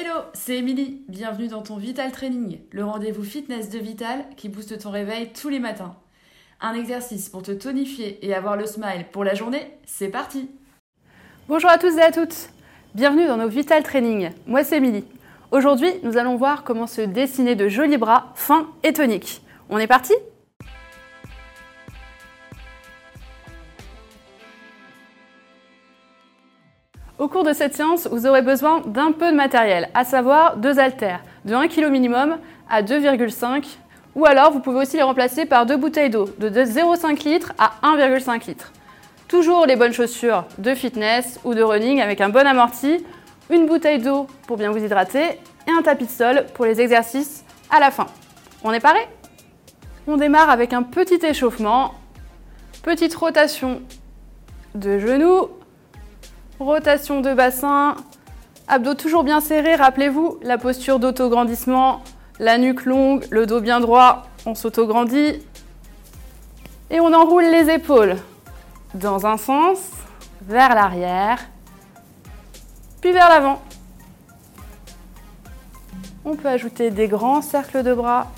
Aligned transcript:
Hello, 0.00 0.20
c'est 0.32 0.58
Émilie. 0.58 1.02
Bienvenue 1.08 1.48
dans 1.48 1.62
ton 1.62 1.76
Vital 1.76 2.12
Training, 2.12 2.60
le 2.70 2.84
rendez-vous 2.84 3.24
fitness 3.24 3.68
de 3.68 3.80
Vital 3.80 4.24
qui 4.36 4.48
booste 4.48 4.78
ton 4.78 4.92
réveil 4.92 5.32
tous 5.32 5.48
les 5.48 5.58
matins. 5.58 5.96
Un 6.60 6.74
exercice 6.74 7.28
pour 7.28 7.42
te 7.42 7.50
tonifier 7.50 8.24
et 8.24 8.32
avoir 8.32 8.56
le 8.56 8.64
smile 8.64 9.06
pour 9.10 9.24
la 9.24 9.34
journée, 9.34 9.72
c'est 9.86 10.06
parti 10.06 10.50
Bonjour 11.48 11.68
à 11.68 11.78
tous 11.78 11.98
et 11.98 12.02
à 12.02 12.12
toutes 12.12 12.50
Bienvenue 12.94 13.26
dans 13.26 13.38
nos 13.38 13.48
Vital 13.48 13.82
Training. 13.82 14.30
Moi 14.46 14.62
c'est 14.62 14.76
Émilie. 14.76 15.04
Aujourd'hui, 15.50 15.90
nous 16.04 16.16
allons 16.16 16.36
voir 16.36 16.62
comment 16.62 16.86
se 16.86 17.00
dessiner 17.00 17.56
de 17.56 17.66
jolis 17.66 17.98
bras 17.98 18.30
fins 18.36 18.68
et 18.84 18.92
toniques. 18.92 19.42
On 19.68 19.78
est 19.78 19.88
parti? 19.88 20.12
Au 27.18 27.26
cours 27.26 27.42
de 27.42 27.52
cette 27.52 27.74
séance, 27.74 28.06
vous 28.06 28.28
aurez 28.28 28.42
besoin 28.42 28.80
d'un 28.86 29.10
peu 29.10 29.32
de 29.32 29.36
matériel, 29.36 29.88
à 29.92 30.04
savoir 30.04 30.56
deux 30.56 30.78
haltères, 30.78 31.20
de 31.44 31.52
1 31.52 31.66
kg 31.66 31.90
minimum 31.90 32.36
à 32.70 32.80
2,5 32.80 33.64
ou 34.14 34.24
alors 34.24 34.52
vous 34.52 34.60
pouvez 34.60 34.78
aussi 34.78 34.96
les 34.96 35.02
remplacer 35.02 35.44
par 35.44 35.66
deux 35.66 35.76
bouteilles 35.76 36.10
d'eau 36.10 36.28
de 36.38 36.48
0,5 36.48 37.24
litres 37.24 37.54
à 37.58 37.72
1,5 37.82 38.46
litre. 38.46 38.72
Toujours 39.26 39.66
les 39.66 39.74
bonnes 39.74 39.92
chaussures 39.92 40.44
de 40.58 40.76
fitness 40.76 41.40
ou 41.42 41.54
de 41.54 41.62
running 41.62 42.00
avec 42.00 42.20
un 42.20 42.28
bon 42.28 42.46
amorti, 42.46 43.04
une 43.50 43.66
bouteille 43.66 43.98
d'eau 43.98 44.28
pour 44.46 44.56
bien 44.56 44.70
vous 44.70 44.78
hydrater 44.78 45.40
et 45.66 45.70
un 45.76 45.82
tapis 45.82 46.06
de 46.06 46.10
sol 46.10 46.46
pour 46.54 46.66
les 46.66 46.80
exercices 46.80 47.44
à 47.68 47.80
la 47.80 47.90
fin. 47.90 48.06
On 48.62 48.72
est 48.72 48.80
paré? 48.80 49.00
On 50.06 50.16
démarre 50.16 50.50
avec 50.50 50.72
un 50.72 50.84
petit 50.84 51.18
échauffement, 51.26 51.94
petite 52.84 53.14
rotation 53.16 53.82
de 54.76 55.00
genoux, 55.00 55.48
rotation 56.58 57.20
de 57.20 57.34
bassin, 57.34 57.96
abdos 58.66 58.94
toujours 58.94 59.24
bien 59.24 59.40
serrés. 59.40 59.76
Rappelez-vous 59.76 60.38
la 60.42 60.58
posture 60.58 60.98
d'autograndissement, 60.98 62.02
la 62.38 62.58
nuque 62.58 62.84
longue, 62.84 63.24
le 63.30 63.46
dos 63.46 63.60
bien 63.60 63.80
droit, 63.80 64.26
on 64.46 64.54
s'autograndit. 64.54 65.42
Et 66.90 67.00
on 67.00 67.12
enroule 67.12 67.44
les 67.44 67.70
épaules 67.70 68.16
dans 68.94 69.26
un 69.26 69.36
sens, 69.36 69.78
vers 70.42 70.74
l'arrière, 70.74 71.38
puis 73.00 73.12
vers 73.12 73.28
l'avant. 73.28 73.60
On 76.24 76.34
peut 76.34 76.48
ajouter 76.48 76.90
des 76.90 77.08
grands 77.08 77.42
cercles 77.42 77.82
de 77.82 77.94
bras 77.94 78.28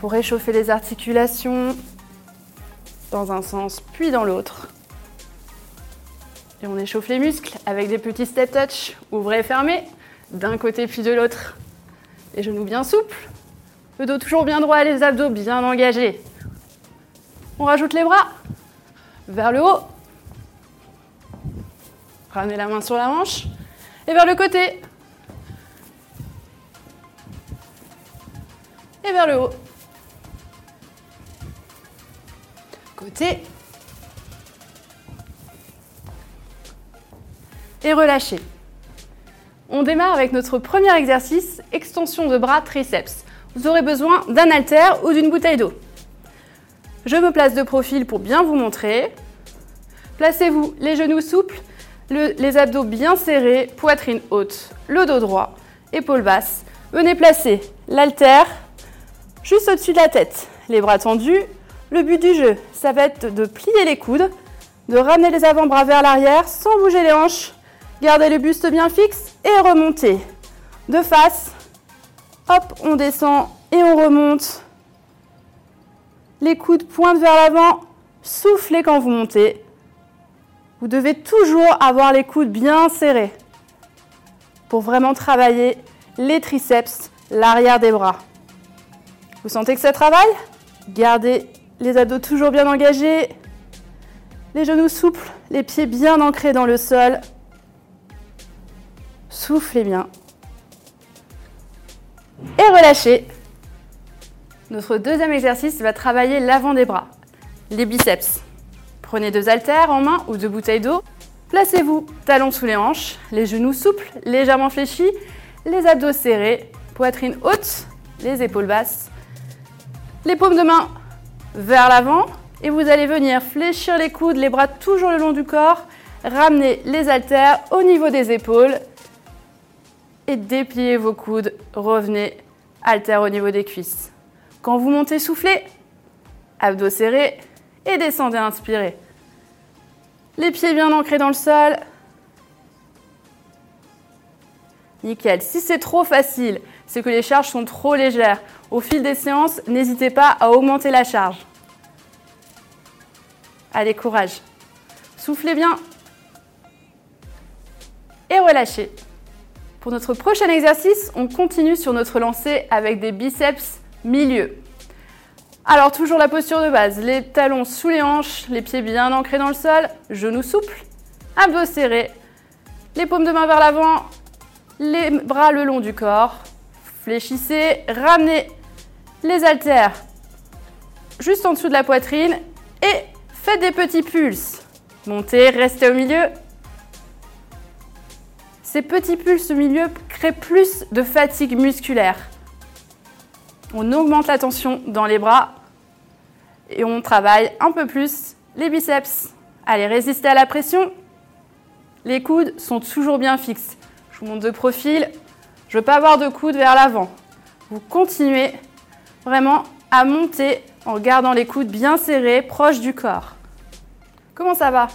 pour 0.00 0.12
réchauffer 0.12 0.52
les 0.52 0.70
articulations 0.70 1.74
dans 3.10 3.32
un 3.32 3.42
sens 3.42 3.80
puis 3.92 4.10
dans 4.10 4.24
l'autre. 4.24 4.68
Et 6.62 6.66
on 6.66 6.76
échauffe 6.76 7.08
les 7.08 7.18
muscles 7.18 7.56
avec 7.66 7.88
des 7.88 7.98
petits 7.98 8.26
step 8.26 8.50
touch, 8.50 8.96
ouvrez 9.12 9.40
et 9.40 9.42
fermez, 9.42 9.84
d'un 10.30 10.58
côté 10.58 10.86
puis 10.86 11.02
de 11.02 11.12
l'autre. 11.12 11.56
Les 12.34 12.42
genoux 12.42 12.64
bien 12.64 12.82
souples, 12.82 13.28
le 13.98 14.06
dos 14.06 14.18
toujours 14.18 14.44
bien 14.44 14.60
droit, 14.60 14.82
les 14.82 15.02
abdos 15.02 15.30
bien 15.30 15.62
engagés. 15.62 16.20
On 17.58 17.64
rajoute 17.64 17.92
les 17.92 18.04
bras 18.04 18.28
vers 19.28 19.52
le 19.52 19.62
haut. 19.62 19.80
Ramenez 22.30 22.56
la 22.56 22.68
main 22.68 22.80
sur 22.80 22.96
la 22.96 23.10
hanche 23.10 23.44
et 24.06 24.12
vers 24.12 24.26
le 24.26 24.34
côté. 24.34 24.80
Et 29.04 29.12
vers 29.12 29.26
le 29.26 29.40
haut. 29.40 29.50
Côté 32.96 33.42
et 37.84 37.92
relâchez. 37.92 38.40
On 39.70 39.82
démarre 39.82 40.14
avec 40.14 40.32
notre 40.32 40.58
premier 40.58 40.94
exercice, 40.96 41.60
extension 41.72 42.28
de 42.28 42.38
bras 42.38 42.62
triceps. 42.62 43.24
Vous 43.54 43.66
aurez 43.66 43.82
besoin 43.82 44.24
d'un 44.28 44.50
haltère 44.50 45.04
ou 45.04 45.12
d'une 45.12 45.30
bouteille 45.30 45.56
d'eau. 45.56 45.72
Je 47.04 47.16
me 47.16 47.32
place 47.32 47.54
de 47.54 47.62
profil 47.62 48.06
pour 48.06 48.18
bien 48.18 48.42
vous 48.42 48.54
montrer. 48.54 49.12
Placez-vous 50.16 50.74
les 50.80 50.96
genoux 50.96 51.20
souples, 51.20 51.60
les 52.10 52.56
abdos 52.56 52.84
bien 52.84 53.16
serrés, 53.16 53.70
poitrine 53.76 54.20
haute, 54.30 54.70
le 54.86 55.06
dos 55.06 55.20
droit, 55.20 55.54
épaules 55.92 56.22
basses. 56.22 56.64
Venez 56.92 57.14
placer 57.14 57.60
l'haltère 57.88 58.46
juste 59.42 59.68
au-dessus 59.68 59.92
de 59.92 59.98
la 59.98 60.08
tête, 60.08 60.48
les 60.68 60.80
bras 60.80 60.98
tendus. 60.98 61.42
Le 61.90 62.02
but 62.02 62.20
du 62.20 62.34
jeu, 62.34 62.56
ça 62.72 62.92
va 62.92 63.04
être 63.04 63.34
de 63.34 63.46
plier 63.46 63.84
les 63.84 63.96
coudes, 63.96 64.30
de 64.88 64.98
ramener 64.98 65.30
les 65.30 65.44
avant-bras 65.44 65.84
vers 65.84 66.02
l'arrière 66.02 66.48
sans 66.48 66.76
bouger 66.78 67.02
les 67.02 67.12
hanches 67.12 67.52
Gardez 68.00 68.28
le 68.28 68.38
buste 68.38 68.70
bien 68.70 68.88
fixe 68.88 69.34
et 69.44 69.60
remontez. 69.60 70.18
De 70.88 71.02
face. 71.02 71.50
Hop, 72.48 72.80
on 72.84 72.96
descend 72.96 73.48
et 73.72 73.82
on 73.82 73.96
remonte. 73.96 74.62
Les 76.40 76.56
coudes 76.56 76.86
pointent 76.86 77.18
vers 77.18 77.34
l'avant. 77.34 77.80
Soufflez 78.22 78.82
quand 78.82 79.00
vous 79.00 79.10
montez. 79.10 79.64
Vous 80.80 80.86
devez 80.86 81.14
toujours 81.14 81.76
avoir 81.80 82.12
les 82.12 82.24
coudes 82.24 82.52
bien 82.52 82.88
serrés 82.88 83.32
pour 84.68 84.80
vraiment 84.80 85.14
travailler 85.14 85.78
les 86.18 86.40
triceps, 86.40 87.10
l'arrière 87.30 87.80
des 87.80 87.90
bras. 87.90 88.18
Vous 89.42 89.48
sentez 89.48 89.74
que 89.74 89.80
ça 89.80 89.92
travaille? 89.92 90.28
Gardez 90.90 91.50
les 91.80 91.96
ados 91.96 92.20
toujours 92.20 92.50
bien 92.50 92.66
engagés, 92.68 93.28
les 94.54 94.64
genoux 94.64 94.88
souples, 94.88 95.30
les 95.50 95.62
pieds 95.62 95.86
bien 95.86 96.20
ancrés 96.20 96.52
dans 96.52 96.66
le 96.66 96.76
sol. 96.76 97.20
Soufflez 99.48 99.82
bien. 99.82 100.06
Et 102.58 102.70
relâchez. 102.70 103.26
Notre 104.70 104.98
deuxième 104.98 105.32
exercice 105.32 105.80
va 105.80 105.94
travailler 105.94 106.38
l'avant 106.38 106.74
des 106.74 106.84
bras, 106.84 107.06
les 107.70 107.86
biceps. 107.86 108.42
Prenez 109.00 109.30
deux 109.30 109.48
haltères 109.48 109.90
en 109.90 110.02
main 110.02 110.18
ou 110.28 110.36
deux 110.36 110.50
bouteilles 110.50 110.82
d'eau. 110.82 111.02
Placez-vous 111.48 112.04
talons 112.26 112.50
sous 112.50 112.66
les 112.66 112.76
hanches, 112.76 113.16
les 113.32 113.46
genoux 113.46 113.72
souples, 113.72 114.10
légèrement 114.26 114.68
fléchis, 114.68 115.10
les 115.64 115.86
abdos 115.86 116.12
serrés, 116.12 116.70
poitrine 116.94 117.38
haute, 117.42 117.86
les 118.20 118.42
épaules 118.42 118.66
basses. 118.66 119.10
Les 120.26 120.36
paumes 120.36 120.58
de 120.58 120.62
main 120.62 120.90
vers 121.54 121.88
l'avant 121.88 122.26
et 122.62 122.68
vous 122.68 122.86
allez 122.86 123.06
venir 123.06 123.42
fléchir 123.42 123.96
les 123.96 124.10
coudes, 124.10 124.36
les 124.36 124.50
bras 124.50 124.68
toujours 124.68 125.10
le 125.10 125.16
long 125.16 125.32
du 125.32 125.44
corps, 125.44 125.86
ramener 126.22 126.82
les 126.84 127.08
haltères 127.08 127.60
au 127.70 127.82
niveau 127.82 128.10
des 128.10 128.30
épaules 128.30 128.74
et 130.28 130.36
dépliez 130.36 130.96
vos 130.96 131.14
coudes. 131.14 131.54
Revenez, 131.74 132.36
haltère 132.82 133.22
au 133.22 133.28
niveau 133.28 133.50
des 133.50 133.64
cuisses. 133.64 134.12
Quand 134.62 134.78
vous 134.78 134.90
montez, 134.90 135.18
soufflez, 135.18 135.64
abdos 136.60 136.90
serrés 136.90 137.40
et 137.86 137.96
descendez, 137.96 138.36
inspirez. 138.36 138.96
Les 140.36 140.52
pieds 140.52 140.74
bien 140.74 140.92
ancrés 140.92 141.18
dans 141.18 141.28
le 141.28 141.34
sol. 141.34 141.76
Nickel. 145.02 145.40
Si 145.42 145.60
c'est 145.60 145.78
trop 145.78 146.04
facile, 146.04 146.60
c'est 146.86 147.02
que 147.02 147.08
les 147.08 147.22
charges 147.22 147.48
sont 147.48 147.64
trop 147.64 147.94
légères. 147.94 148.40
Au 148.70 148.80
fil 148.80 149.02
des 149.02 149.14
séances, 149.14 149.62
n'hésitez 149.66 150.10
pas 150.10 150.36
à 150.38 150.50
augmenter 150.50 150.90
la 150.90 151.04
charge. 151.04 151.38
Allez, 153.72 153.94
courage. 153.94 154.42
Soufflez 155.16 155.54
bien. 155.54 155.78
Et 158.28 158.38
relâchez. 158.40 158.90
Pour 159.80 159.92
notre 159.92 160.14
prochain 160.14 160.48
exercice, 160.48 161.12
on 161.14 161.28
continue 161.28 161.76
sur 161.76 161.92
notre 161.92 162.18
lancée 162.18 162.66
avec 162.70 163.00
des 163.00 163.12
biceps 163.12 163.80
milieu. 164.04 164.56
Alors 165.64 165.92
toujours 165.92 166.18
la 166.18 166.28
posture 166.28 166.62
de 166.62 166.70
base, 166.70 166.98
les 166.98 167.22
talons 167.22 167.64
sous 167.64 167.88
les 167.88 168.02
hanches, 168.02 168.48
les 168.48 168.62
pieds 168.62 168.82
bien 168.82 169.12
ancrés 169.12 169.38
dans 169.38 169.48
le 169.48 169.54
sol, 169.54 169.88
genoux 170.10 170.42
souples, 170.42 170.84
abdos 171.36 171.66
serrés, 171.66 172.10
les 172.96 173.06
paumes 173.06 173.24
de 173.24 173.32
main 173.32 173.46
vers 173.46 173.60
l'avant, 173.60 174.06
les 174.78 175.10
bras 175.10 175.52
le 175.52 175.64
long 175.64 175.80
du 175.80 175.94
corps. 175.94 176.36
Fléchissez, 177.02 177.84
ramenez 177.88 178.48
les 179.22 179.44
haltères 179.44 179.92
juste 181.20 181.44
en 181.46 181.52
dessous 181.52 181.68
de 181.68 181.72
la 181.72 181.84
poitrine 181.84 182.38
et 182.82 183.04
faites 183.32 183.60
des 183.60 183.72
petits 183.72 184.02
pulses. 184.02 184.62
Montez, 185.06 185.50
restez 185.50 185.90
au 185.90 185.94
milieu, 185.94 186.28
ces 188.70 188.82
petits 188.82 189.16
pulses 189.16 189.50
au 189.50 189.54
milieu 189.54 189.86
créent 190.10 190.30
plus 190.30 190.84
de 190.92 191.02
fatigue 191.02 191.58
musculaire. 191.58 192.18
On 193.72 193.92
augmente 193.92 194.26
la 194.26 194.36
tension 194.36 194.82
dans 194.86 195.06
les 195.06 195.18
bras 195.18 195.54
et 196.68 196.84
on 196.84 197.00
travaille 197.00 197.50
un 197.60 197.72
peu 197.72 197.86
plus 197.86 198.36
les 198.56 198.68
biceps. 198.68 199.30
Allez, 199.64 199.86
résistez 199.86 200.28
à 200.28 200.34
la 200.34 200.44
pression. 200.44 200.92
Les 202.04 202.22
coudes 202.22 202.60
sont 202.60 202.78
toujours 202.80 203.16
bien 203.16 203.38
fixes. 203.38 203.78
Je 204.12 204.20
vous 204.20 204.26
montre 204.26 204.44
de 204.44 204.50
profil. 204.50 205.08
Je 205.70 205.76
ne 205.78 205.80
veux 205.80 205.84
pas 205.84 205.94
avoir 205.94 206.18
de 206.18 206.28
coudes 206.28 206.56
vers 206.56 206.74
l'avant. 206.74 207.10
Vous 207.70 207.80
continuez 207.80 208.52
vraiment 209.24 209.62
à 209.90 210.04
monter 210.04 210.62
en 210.84 210.98
gardant 210.98 211.32
les 211.32 211.46
coudes 211.46 211.68
bien 211.68 211.96
serrés, 211.96 212.42
proches 212.42 212.80
du 212.80 212.92
corps. 212.92 213.34
Comment 214.34 214.54
ça 214.54 214.70
va? 214.70 214.88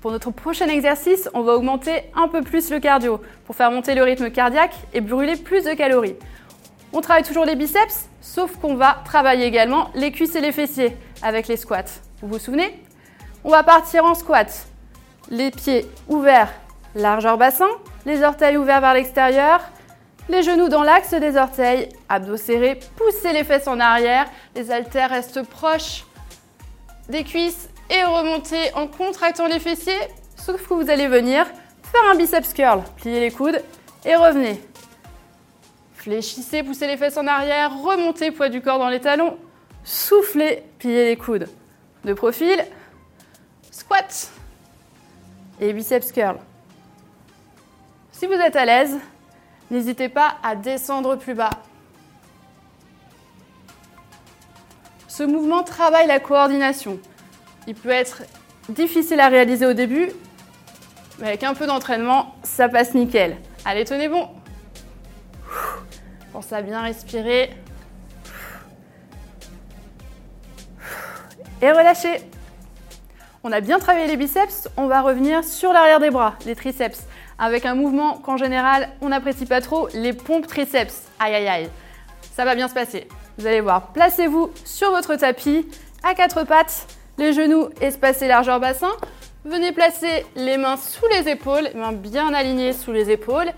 Pour 0.00 0.12
notre 0.12 0.30
prochain 0.30 0.66
exercice, 0.68 1.28
on 1.34 1.42
va 1.42 1.52
augmenter 1.52 2.04
un 2.14 2.26
peu 2.26 2.40
plus 2.40 2.70
le 2.70 2.80
cardio 2.80 3.20
pour 3.44 3.54
faire 3.54 3.70
monter 3.70 3.94
le 3.94 4.02
rythme 4.02 4.30
cardiaque 4.30 4.74
et 4.94 5.02
brûler 5.02 5.36
plus 5.36 5.64
de 5.64 5.74
calories. 5.74 6.16
On 6.94 7.02
travaille 7.02 7.22
toujours 7.22 7.44
les 7.44 7.54
biceps, 7.54 8.08
sauf 8.22 8.56
qu'on 8.56 8.76
va 8.76 9.02
travailler 9.04 9.44
également 9.44 9.90
les 9.94 10.10
cuisses 10.10 10.34
et 10.36 10.40
les 10.40 10.52
fessiers 10.52 10.96
avec 11.22 11.48
les 11.48 11.58
squats. 11.58 11.84
Vous 12.22 12.28
vous 12.28 12.38
souvenez? 12.38 12.82
On 13.44 13.50
va 13.50 13.62
partir 13.62 14.04
en 14.04 14.14
squat. 14.14 14.66
Les 15.30 15.50
pieds 15.50 15.86
ouverts, 16.08 16.52
largeur 16.94 17.36
bassin, 17.36 17.68
les 18.06 18.22
orteils 18.22 18.56
ouverts 18.56 18.80
vers 18.80 18.94
l'extérieur, 18.94 19.60
les 20.30 20.42
genoux 20.42 20.68
dans 20.68 20.82
l'axe 20.82 21.12
des 21.12 21.36
orteils, 21.36 21.90
abdos 22.08 22.38
serrés, 22.38 22.80
poussez 22.96 23.32
les 23.32 23.44
fesses 23.44 23.68
en 23.68 23.78
arrière, 23.78 24.26
les 24.56 24.70
haltères 24.70 25.10
restent 25.10 25.42
proches 25.42 26.04
des 27.08 27.24
cuisses 27.24 27.68
et 27.90 28.02
remontez 28.04 28.72
en 28.74 28.86
contractant 28.86 29.46
les 29.46 29.60
fessiers, 29.60 29.98
sauf 30.36 30.66
que 30.66 30.74
vous 30.74 30.90
allez 30.90 31.08
venir 31.08 31.46
faire 31.82 32.10
un 32.10 32.14
biceps 32.14 32.54
curl, 32.54 32.82
pliez 32.96 33.20
les 33.20 33.30
coudes 33.30 33.62
et 34.04 34.14
revenez. 34.14 34.60
Fléchissez, 35.94 36.62
poussez 36.62 36.86
les 36.86 36.96
fesses 36.96 37.16
en 37.16 37.26
arrière, 37.26 37.76
remontez 37.82 38.30
poids 38.30 38.48
du 38.48 38.62
corps 38.62 38.78
dans 38.78 38.88
les 38.88 39.00
talons, 39.00 39.36
soufflez, 39.84 40.62
pliez 40.78 41.04
les 41.06 41.16
coudes. 41.16 41.48
De 42.04 42.14
profil, 42.14 42.64
squat 43.70 44.30
et 45.60 45.72
biceps 45.74 46.12
curl. 46.12 46.38
Si 48.12 48.26
vous 48.26 48.32
êtes 48.32 48.56
à 48.56 48.64
l'aise, 48.64 48.98
N'hésitez 49.70 50.08
pas 50.08 50.36
à 50.42 50.56
descendre 50.56 51.14
plus 51.14 51.34
bas. 51.34 51.50
Ce 55.06 55.22
mouvement 55.22 55.62
travaille 55.62 56.08
la 56.08 56.18
coordination. 56.18 56.98
Il 57.66 57.74
peut 57.74 57.90
être 57.90 58.22
difficile 58.68 59.20
à 59.20 59.28
réaliser 59.28 59.66
au 59.66 59.72
début, 59.72 60.10
mais 61.18 61.28
avec 61.28 61.44
un 61.44 61.54
peu 61.54 61.66
d'entraînement, 61.66 62.34
ça 62.42 62.68
passe 62.68 62.94
nickel. 62.94 63.36
Allez, 63.64 63.84
tenez 63.84 64.08
bon. 64.08 64.28
Pensez 66.32 66.54
à 66.54 66.62
bien 66.62 66.82
respirer. 66.82 67.50
Et 71.62 71.70
relâchez. 71.70 72.22
On 73.42 73.52
a 73.52 73.60
bien 73.60 73.78
travaillé 73.78 74.06
les 74.06 74.16
biceps, 74.16 74.68
on 74.76 74.86
va 74.86 75.00
revenir 75.00 75.44
sur 75.44 75.72
l'arrière 75.72 75.98
des 75.98 76.10
bras, 76.10 76.34
les 76.44 76.54
triceps 76.54 77.06
avec 77.38 77.64
un 77.64 77.74
mouvement 77.74 78.18
qu'en 78.18 78.36
général 78.36 78.90
on 79.00 79.08
n'apprécie 79.08 79.46
pas 79.46 79.62
trop, 79.62 79.88
les 79.94 80.12
pompes 80.12 80.46
triceps. 80.46 81.08
Aïe 81.18 81.34
aïe 81.34 81.48
aïe, 81.48 81.70
ça 82.34 82.44
va 82.44 82.54
bien 82.54 82.68
se 82.68 82.74
passer. 82.74 83.08
Vous 83.38 83.46
allez 83.46 83.62
voir, 83.62 83.92
placez-vous 83.94 84.50
sur 84.64 84.90
votre 84.90 85.16
tapis 85.16 85.66
à 86.02 86.14
quatre 86.14 86.44
pattes, 86.44 86.86
les 87.20 87.34
genoux 87.34 87.68
espacés 87.82 88.26
largeur 88.26 88.58
bassin. 88.60 88.90
Venez 89.44 89.72
placer 89.72 90.26
les 90.36 90.56
mains 90.56 90.76
sous 90.76 91.06
les 91.12 91.28
épaules, 91.28 91.64
les 91.72 91.78
mains 91.78 91.92
bien 91.92 92.32
alignées 92.32 92.72
sous 92.72 92.92
les 92.92 93.10
épaules, 93.10 93.50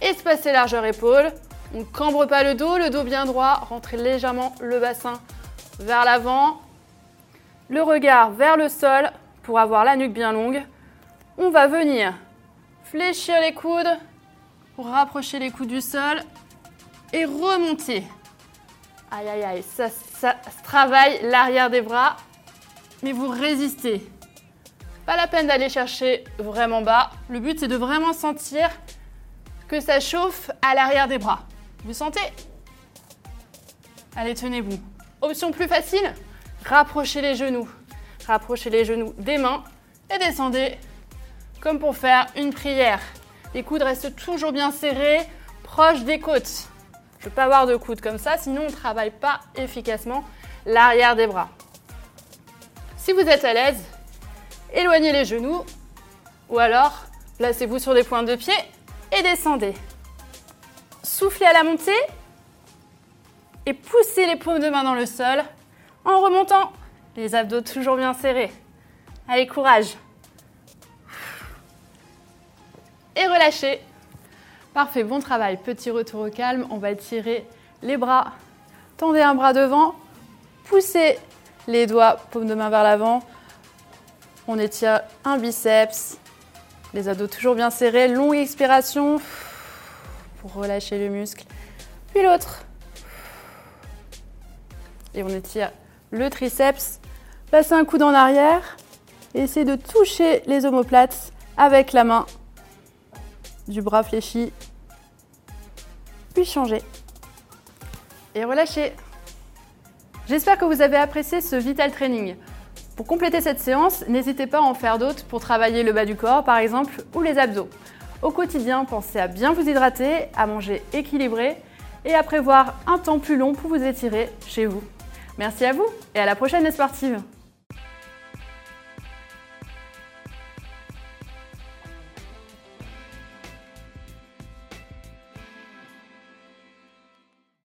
espacez 0.00 0.52
largeur 0.52 0.84
épaules. 0.84 1.32
On 1.74 1.80
ne 1.80 1.84
cambre 1.84 2.26
pas 2.26 2.44
le 2.44 2.54
dos, 2.54 2.76
le 2.78 2.90
dos 2.90 3.04
bien 3.04 3.24
droit, 3.24 3.66
rentrez 3.68 3.96
légèrement 3.96 4.54
le 4.60 4.78
bassin 4.78 5.14
vers 5.80 6.04
l'avant, 6.04 6.60
le 7.68 7.82
regard 7.82 8.30
vers 8.30 8.56
le 8.56 8.68
sol 8.68 9.10
pour 9.42 9.58
avoir 9.58 9.84
la 9.84 9.96
nuque 9.96 10.12
bien 10.12 10.32
longue. 10.32 10.62
On 11.38 11.50
va 11.50 11.66
venir 11.66 12.14
Fléchir 12.84 13.40
les 13.40 13.52
coudes 13.52 13.98
rapprocher 14.78 15.40
les 15.40 15.50
coudes 15.50 15.68
du 15.68 15.80
sol 15.80 16.20
et 17.12 17.24
remonter. 17.24 18.04
Aïe 19.10 19.28
aïe 19.28 19.42
aïe, 19.42 19.62
ça, 19.62 19.88
ça 19.90 20.36
travaille 20.62 21.18
l'arrière 21.22 21.68
des 21.68 21.80
bras, 21.80 22.16
mais 23.02 23.12
vous 23.12 23.28
résistez. 23.28 24.10
Pas 25.06 25.16
la 25.16 25.26
peine 25.26 25.46
d'aller 25.46 25.68
chercher 25.68 26.24
vraiment 26.38 26.82
bas. 26.82 27.10
Le 27.28 27.40
but 27.40 27.58
c'est 27.58 27.68
de 27.68 27.76
vraiment 27.76 28.12
sentir 28.12 28.70
que 29.66 29.80
ça 29.80 30.00
chauffe 30.00 30.50
à 30.62 30.74
l'arrière 30.74 31.08
des 31.08 31.18
bras. 31.18 31.40
Vous 31.84 31.94
sentez? 31.94 32.20
Allez, 34.16 34.34
tenez-vous. 34.34 34.78
Option 35.20 35.52
plus 35.52 35.68
facile, 35.68 36.14
rapprochez 36.64 37.20
les 37.20 37.34
genoux. 37.34 37.68
Rapprochez 38.26 38.70
les 38.70 38.84
genoux 38.84 39.14
des 39.18 39.38
mains 39.38 39.64
et 40.14 40.18
descendez 40.18 40.76
comme 41.60 41.78
pour 41.78 41.96
faire 41.96 42.26
une 42.36 42.52
prière. 42.52 43.00
Les 43.54 43.62
coudes 43.62 43.82
restent 43.82 44.14
toujours 44.16 44.52
bien 44.52 44.70
serrés, 44.70 45.20
proches 45.62 46.02
des 46.04 46.20
côtes. 46.20 46.68
Je 47.18 47.24
ne 47.24 47.30
veux 47.30 47.34
pas 47.34 47.44
avoir 47.44 47.66
de 47.66 47.76
coudes 47.76 48.00
comme 48.00 48.18
ça, 48.18 48.36
sinon 48.36 48.62
on 48.62 48.70
ne 48.70 48.70
travaille 48.70 49.10
pas 49.10 49.40
efficacement 49.56 50.24
l'arrière 50.66 51.16
des 51.16 51.26
bras. 51.26 51.48
Si 53.08 53.14
vous 53.14 53.20
êtes 53.20 53.42
à 53.42 53.54
l'aise, 53.54 53.82
éloignez 54.70 55.14
les 55.14 55.24
genoux 55.24 55.64
ou 56.50 56.58
alors 56.58 57.06
placez-vous 57.38 57.78
sur 57.78 57.94
des 57.94 58.04
pointes 58.04 58.28
de 58.28 58.36
pied 58.36 58.52
et 59.16 59.22
descendez. 59.22 59.72
Soufflez 61.02 61.46
à 61.46 61.54
la 61.54 61.64
montée 61.64 62.02
et 63.64 63.72
poussez 63.72 64.26
les 64.26 64.36
paumes 64.36 64.58
de 64.58 64.68
main 64.68 64.84
dans 64.84 64.92
le 64.92 65.06
sol 65.06 65.42
en 66.04 66.20
remontant. 66.20 66.70
Les 67.16 67.34
abdos 67.34 67.62
toujours 67.62 67.96
bien 67.96 68.12
serrés. 68.12 68.52
Allez, 69.26 69.46
courage. 69.46 69.96
et 73.16 73.26
relâchez. 73.26 73.80
Parfait, 74.74 75.02
bon 75.02 75.20
travail. 75.20 75.56
Petit 75.56 75.90
retour 75.90 76.26
au 76.26 76.30
calme. 76.30 76.66
On 76.68 76.76
va 76.76 76.94
tirer 76.94 77.46
les 77.80 77.96
bras. 77.96 78.32
Tendez 78.98 79.22
un 79.22 79.34
bras 79.34 79.54
devant. 79.54 79.94
Poussez 80.64 81.18
les 81.68 81.86
doigts, 81.86 82.16
paume 82.30 82.46
de 82.46 82.54
main 82.54 82.70
vers 82.70 82.82
l'avant. 82.82 83.22
On 84.48 84.58
étire 84.58 85.02
un 85.24 85.36
biceps. 85.38 86.16
Les 86.94 87.08
abdos 87.08 87.28
toujours 87.28 87.54
bien 87.54 87.70
serrés. 87.70 88.08
Longue 88.08 88.34
expiration 88.34 89.20
pour 90.40 90.54
relâcher 90.54 90.98
le 90.98 91.10
muscle. 91.10 91.44
Puis 92.12 92.22
l'autre. 92.22 92.64
Et 95.14 95.22
on 95.22 95.28
étire 95.28 95.70
le 96.10 96.30
triceps. 96.30 97.00
Passez 97.50 97.74
un 97.74 97.84
coude 97.84 98.02
en 98.02 98.14
arrière. 98.14 98.76
essayez 99.34 99.66
de 99.66 99.76
toucher 99.76 100.42
les 100.46 100.64
omoplates 100.64 101.32
avec 101.58 101.92
la 101.92 102.04
main 102.04 102.24
du 103.66 103.82
bras 103.82 104.02
fléchi, 104.02 104.50
puis 106.32 106.46
changer. 106.46 106.82
Et 108.34 108.44
relâcher. 108.44 108.94
J'espère 110.28 110.58
que 110.58 110.66
vous 110.66 110.82
avez 110.82 110.98
apprécié 110.98 111.40
ce 111.40 111.56
Vital 111.56 111.90
Training. 111.90 112.36
Pour 112.96 113.06
compléter 113.06 113.40
cette 113.40 113.60
séance, 113.60 114.04
n'hésitez 114.08 114.46
pas 114.46 114.58
à 114.58 114.60
en 114.60 114.74
faire 114.74 114.98
d'autres 114.98 115.24
pour 115.24 115.40
travailler 115.40 115.82
le 115.82 115.92
bas 115.92 116.04
du 116.04 116.16
corps 116.16 116.44
par 116.44 116.58
exemple 116.58 117.02
ou 117.14 117.22
les 117.22 117.38
abdos. 117.38 117.70
Au 118.20 118.30
quotidien, 118.30 118.84
pensez 118.84 119.18
à 119.18 119.26
bien 119.26 119.54
vous 119.54 119.66
hydrater, 119.66 120.26
à 120.36 120.46
manger 120.46 120.82
équilibré 120.92 121.56
et 122.04 122.14
à 122.14 122.22
prévoir 122.22 122.74
un 122.86 122.98
temps 122.98 123.20
plus 123.20 123.38
long 123.38 123.54
pour 123.54 123.70
vous 123.70 123.82
étirer 123.82 124.28
chez 124.46 124.66
vous. 124.66 124.82
Merci 125.38 125.64
à 125.64 125.72
vous 125.72 125.86
et 126.14 126.18
à 126.18 126.26
la 126.26 126.36
prochaine 126.36 126.64
les 126.64 126.72
sportives 126.72 127.22